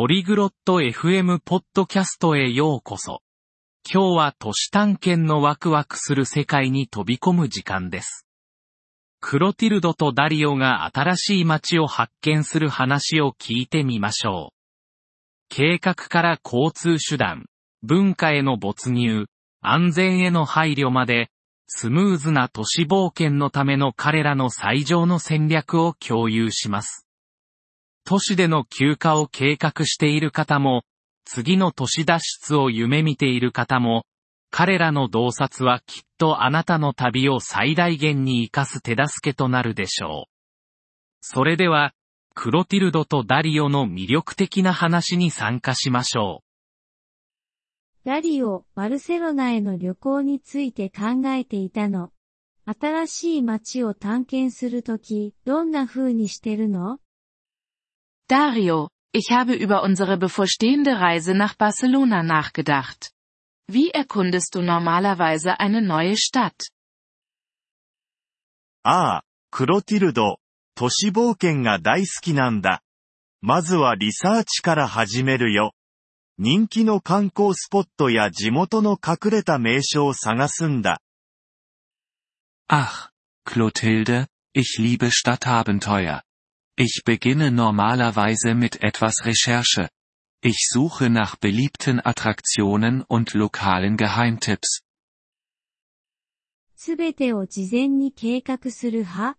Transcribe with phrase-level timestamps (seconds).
[0.00, 3.20] ポリグロット FM ポッドキャストへようこそ。
[3.84, 8.24] 今日は都市探検のワクワクする世界に飛び込む時間です。
[9.18, 14.54] クロティルドとダリオが新しい街を発見する話を聞いてみましょう。
[15.48, 17.46] 計画から交通手段、
[17.82, 19.26] 文化への没入、
[19.62, 21.28] 安全への配慮まで、
[21.66, 27.07] スムーズな都市冒険のための彼らの最上の戦略を共有します。
[28.08, 30.84] 都市での休暇を計画している方も、
[31.26, 34.06] 次の都市脱出を夢見ている方も、
[34.50, 40.32] 彼らの洞察はきっとあなたの旅を最大限に活かす手助けとなるでしょう。
[41.20, 41.92] それでは、
[42.34, 46.42] クロティルドとダリオの魅力的な話に参加しましょ
[48.06, 52.12] うダリオ、バルセロナへの旅行について考えていたの。
[52.64, 57.00] 新しい街を探検するとき、どんな風にしてるの？
[58.28, 63.10] Dario, ich habe über unsere bevorstehende Reise nach Barcelona nachgedacht.
[63.66, 66.70] Wie erkundest du normalerweise eine neue Stadt?
[68.84, 70.38] ああ、クロティルド、
[70.74, 72.82] 都市冒険が大好きなんだ。
[73.40, 75.72] まずはリサーチから始めるよ。
[76.36, 81.00] 人気の観光スポットや地元の隠れた名所を探すんだ。
[82.68, 83.10] Ach,
[83.46, 86.27] Clotilde, ich liebe Stadtabenteuer.
[86.77, 89.89] Ich beginne normalerweise mit etwas Recherche.
[90.41, 94.81] Ich suche nach beliebten Attraktionen und lokalen Geheimtipps.
[96.75, 99.37] すべてを事前に計画する派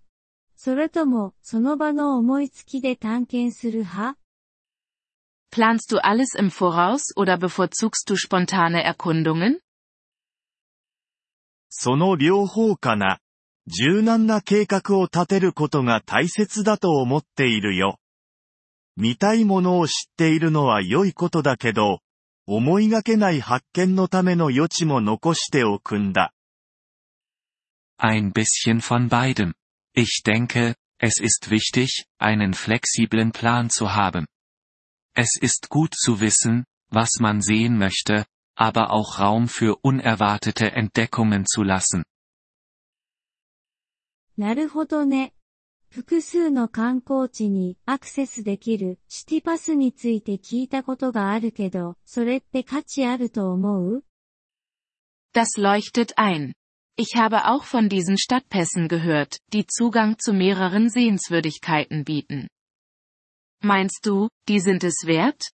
[0.57, 4.19] それとも、その場の思いつきで探検する派
[5.51, 9.61] Planst du alles im Voraus oder bevorzugst du spontane Erkundungen?
[11.69, 13.21] その両方かな。
[13.72, 18.00] 柔軟な計画を立てることが大切だと思っているよ。
[18.98, 22.00] 見たいものを知っているのは良いことだけど、
[22.48, 26.34] 思いがけない発見のための余地も残しておくんだ。
[28.02, 29.54] Ein bisschen von beidem.
[29.94, 34.26] Ich denke, es ist wichtig, einen flexiblen Plan zu haben.
[35.14, 38.26] Es ist gut zu wissen, was man sehen möchte,
[38.56, 42.04] aber auch Raum für unerwartete Entdeckungen zu lassen.
[44.40, 45.34] なるほどね。
[45.90, 54.04] 複数の観光地にアクセスできるシティパスについて聞いたことがあるけど、それって価値あると思う
[55.34, 56.54] Das leuchtet ein.
[56.96, 62.48] Ich habe auch von diesen Stadtpässen gehört, die Zugang zu mehreren Sehenswürdigkeiten bieten.
[63.62, 65.52] Meinst du, die sind es wert?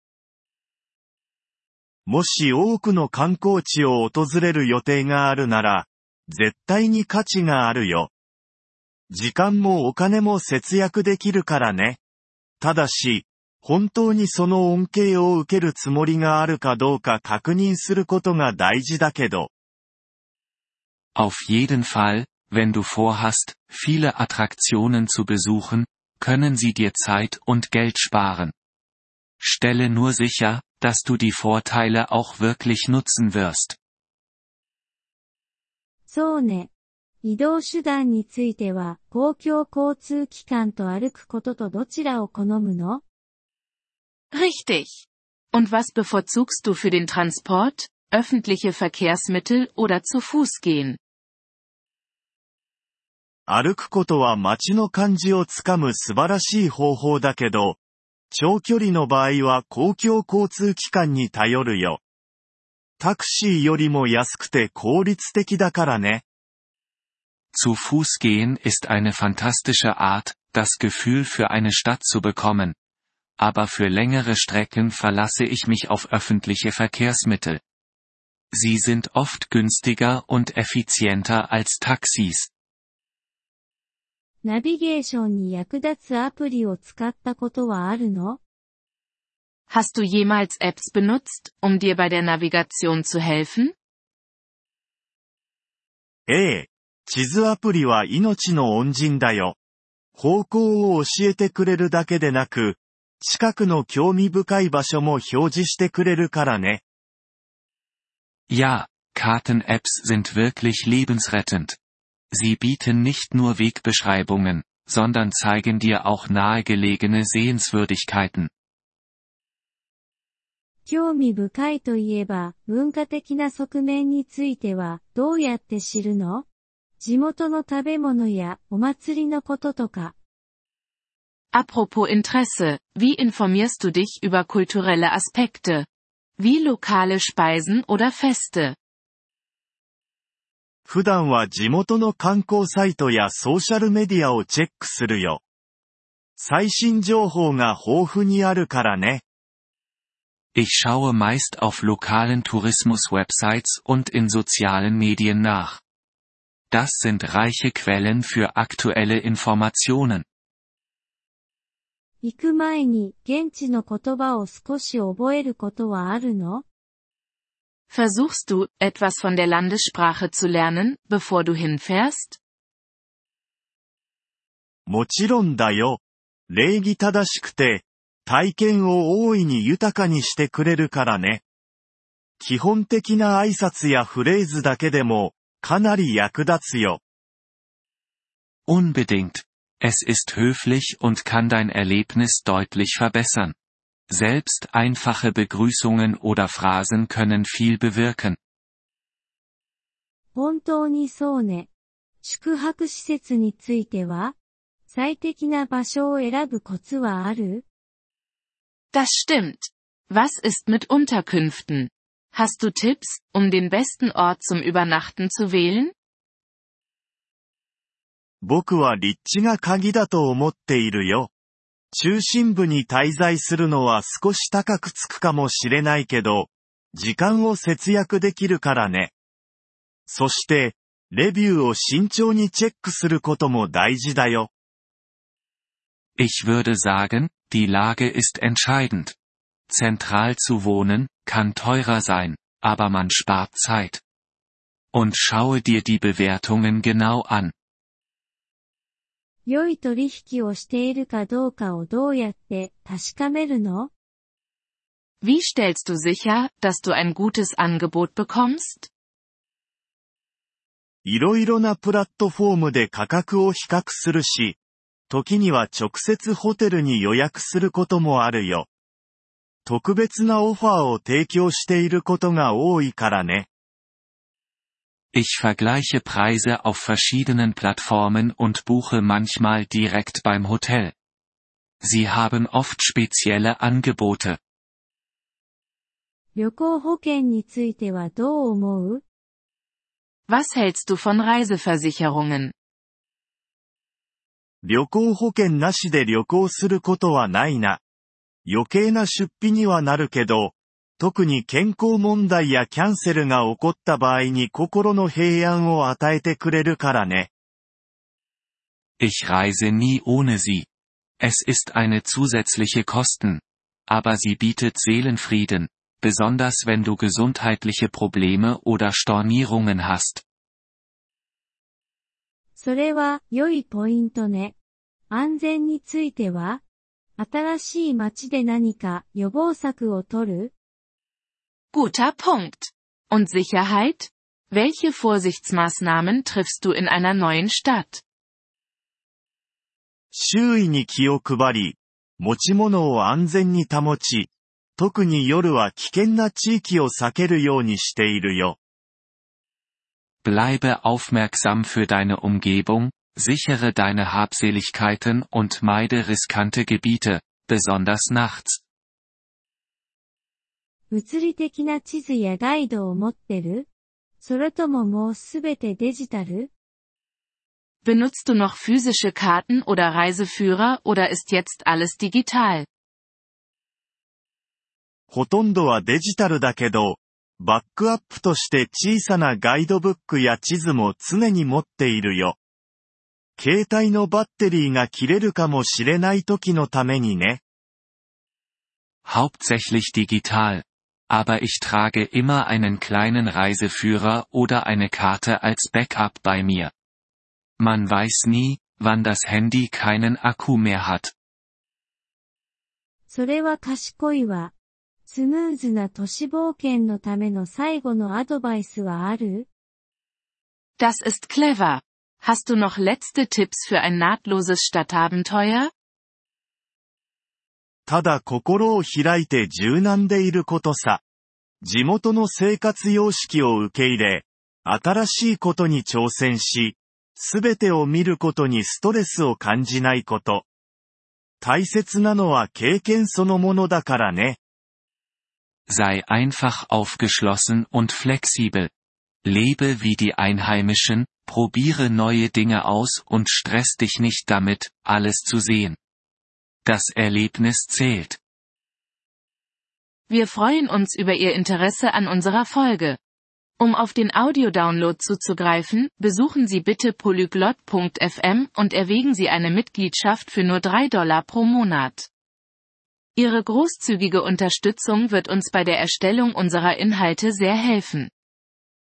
[2.06, 5.88] もし多くの観光地を訪れる予定があるなら、
[6.28, 8.10] 絶対に価値があるよ。
[9.14, 12.00] 時間もお金も節約できるからね。
[12.60, 13.28] ただし、
[13.62, 19.52] 本当にその恩恵を受けるつもりがあるかどうか確認することが大事だけど。
[21.16, 25.86] Auf jeden Fall, wenn du vorhast, viele Attraktionen zu besuchen,
[26.20, 28.52] können sie dir Zeit und Geld sparen.
[29.38, 33.78] Stelle nur sicher, dass du die Vorteile auch wirklich nutzen wirst.
[36.08, 36.73] そうね。
[37.26, 43.02] 移動手段については、公共交通機関と歩くこととどちらを好むの
[44.34, 45.08] ？Richtig.
[45.54, 47.88] Und was bevorzugst du für den Transport?
[48.12, 50.98] Öffentliche Verkehrsmittel oder zu Fuß gehen?
[53.46, 57.78] 歩くことは街の感じをつかむ素晴らしい方法だけど、
[58.32, 62.02] 長距離の場合は公共交通機関に頼るよ。
[63.00, 66.26] タクシーよりも安くて効率的だからね。
[67.53, 72.75] Zu Fuß gehen ist eine fantastische Art, das Gefühl für eine Stadt zu bekommen.
[73.37, 77.61] Aber für längere Strecken verlasse ich mich auf öffentliche Verkehrsmittel.
[78.51, 82.51] Sie sind oft günstiger und effizienter als Taxis.
[84.45, 88.41] ナビゲーションに役立つアプリを使ったことはあるの
[89.69, 93.75] Hast du jemals Apps benutzt, um dir bei der Navigation zu helfen?
[96.27, 96.71] ええ。
[97.06, 99.56] 地図アプリは命の恩人だよ。
[100.14, 102.78] 方向を教えてくれるだけでなく、
[103.20, 106.82] 近くの興味深い場所も表示してくれるからね。
[108.50, 111.78] Ja, Karten-Apps sind wirklich lebensrettend.
[112.32, 118.50] Sie bieten nicht nur Wegbeschreibungen, sondern zeigen dir auch nahegelegene Sehenswürdigkeiten.
[120.86, 126.46] 興味深いといえば、文化的な側面については、どうやって知るの
[127.03, 130.15] 地元の食べ物やお祭りのこととか。
[131.53, 135.87] Apropos Interesse, wie informierst du dich über kulturelle Aspekte?
[136.39, 138.75] Wie lokale Speisen oder Feste?
[140.87, 145.43] 普段は地元の観光サイトやソーシャルメディアをチェックするよ。
[146.37, 149.21] 最新情報が豊富にあるからね。
[150.55, 155.81] Ich schaue meist auf lokalen Tourismus-Websites und in sozialen Medien nach.
[156.74, 160.24] Das sind reiche Quellen für aktuelle Informationen.
[162.24, 166.64] 行く前に現地の言葉を少し覚えることはあるの
[167.92, 172.40] Versuchst du, etwas von der Landessprache zu lernen, bevor du hinfährst?
[174.88, 176.00] もちろんだよ。
[176.50, 177.86] 礼儀正しくて、
[178.26, 181.44] 体験を大いに豊かにしてくれるからね。
[182.40, 187.01] 基本的な挨拶やフレーズだけでも、かなり役立つよ。
[188.67, 189.45] Unbedingt.
[189.81, 193.55] Es ist höflich und kann dein Erlebnis deutlich verbessern.
[194.11, 198.37] Selbst einfache Begrüßungen oder Phrasen können viel bewirken.
[200.35, 201.69] 本当にそうね。
[202.23, 204.35] 宿泊施設については
[204.87, 207.65] 最適な場所を選ぶコツはある
[208.93, 209.71] Das stimmt.
[210.11, 211.91] Was ist mit Unterkünften?
[212.36, 215.94] Hast du Tipps, um den besten Ort zum Übernachten zu wählen?
[218.42, 221.30] 僕は立地が鍵だと思っているよ。
[221.96, 226.50] 中心部に滞在するのは少し高くつくかもしれないけど、
[226.96, 229.14] 時間を節約できるからね。
[230.08, 230.76] そして、
[231.12, 234.50] レビューを慎重にチェックすることも大事だよ。
[236.18, 239.14] Ich würde sagen, die Lage ist entscheidend.
[239.70, 244.02] Zentral zu wohnen, kann teurer sein, aber man spart Zeit.
[244.94, 247.52] Und schaue dir die Bewertungen genau an.
[249.46, 253.90] 良い取引をしているかどうかをどうやって確かめるの
[255.22, 258.92] Wie stellst du sicher, dass du ein gutes Angebot bekommst?
[261.06, 264.58] いろいろなプラットフォームで価格を比較するし、
[265.10, 268.68] 時には直接ホテルに予約することもあるよ。
[269.65, 273.49] 特別なオファーを提供していることが多いからね。
[275.13, 280.93] Ich vergleiche Preise auf verschiedenen Plattformen und buche manchmal direkt beim Hotel.
[281.81, 284.39] Sie haben oft spezielle Angebote.
[286.35, 289.03] 旅行保険についてはどう思う
[290.31, 292.53] Was hältst du von Reiseversicherungen?
[294.63, 297.81] 旅行保険なしで旅行することはないな。
[298.46, 300.54] 余計な出費にはなるけど、
[300.98, 307.32] 特に健康問題やキャンセルが起こった場合に心の平安を与えてくれるからね。
[309.00, 310.66] Ich reise nie ohne sie.
[311.20, 313.42] Es ist eine zusätzliche Kosten.
[313.86, 315.68] Aber sie bietet Seelenfrieden,
[316.02, 320.24] besonders wenn du gesundheitliche Probleme oder Stornierungen hast.
[322.56, 324.56] それは良いポイントね。
[325.10, 326.62] 安全については
[327.17, 330.55] 新しい街で何か予防策を取る
[331.73, 332.73] Guter Punkt.
[333.11, 334.11] Und Sicherheit?
[334.51, 338.03] Welche Vorsichtsmaßnahmen triffst du in einer neuen Stadt?
[340.11, 341.77] 周囲に気を配り、
[342.19, 344.31] 持ち物を安全に保ち、
[344.77, 348.59] 特に夜は危険な地域を避けるようにしているよ。
[350.25, 358.63] Bleibe aufmerksam für deine Umgebung, sichere deine Habseligkeiten und meide riskante Gebiete, besonders nachts.
[360.91, 363.69] 物理的な地図やガイドを持ってる
[364.21, 366.51] それとももうすべてデジタル
[367.85, 372.65] Benutzt du noch physische Karten oder Reiseführer oder ist jetzt alles digital?
[375.07, 376.97] ほとんどはデジタルだけど、
[377.41, 382.37] バックアップとして小さなガイドブックや地図も常に持っているよ。
[383.40, 387.42] 携帯のバッテリーが切れるかもしれない時のためにね。
[389.06, 390.64] Hauptsächlich digital.
[391.10, 396.72] Aber ich trage immer einen kleinen Reiseführer oder eine Karte als Backup bei mir.
[397.60, 401.14] Man weiß nie, wann das Handy keinen Akku mehr hat.
[403.08, 404.54] それは賢いわ。
[405.06, 409.48] スムーズな都市冒険のための最後のアドバイスはある
[410.80, 411.82] Das ist clever.
[412.26, 415.72] Hast du noch letzte Tipps für ein nahtloses Stadtabenteuer?
[417.86, 421.02] ただ心を開いて柔軟でいることさ。
[421.62, 424.24] 地元の生活様式を受け入れ、
[424.64, 426.78] 新しいことに挑戦し、
[427.14, 430.46] すべてを見ることにストレスを感じないこと。
[431.42, 434.38] 大切なのは経験そのものだからね。
[435.70, 438.70] Sei einfach aufgeschlossen und flexibel.
[439.26, 445.40] Lebe wie die Einheimischen, probiere neue Dinge aus und stress dich nicht damit, alles zu
[445.40, 445.76] sehen.
[446.66, 448.20] Das Erlebnis zählt.
[450.10, 452.98] Wir freuen uns über Ihr Interesse an unserer Folge.
[453.58, 460.44] Um auf den Audiodownload zuzugreifen, besuchen Sie bitte polyglot.fm und erwägen Sie eine Mitgliedschaft für
[460.44, 462.10] nur 3 Dollar pro Monat.
[463.16, 468.10] Ihre großzügige Unterstützung wird uns bei der Erstellung unserer Inhalte sehr helfen.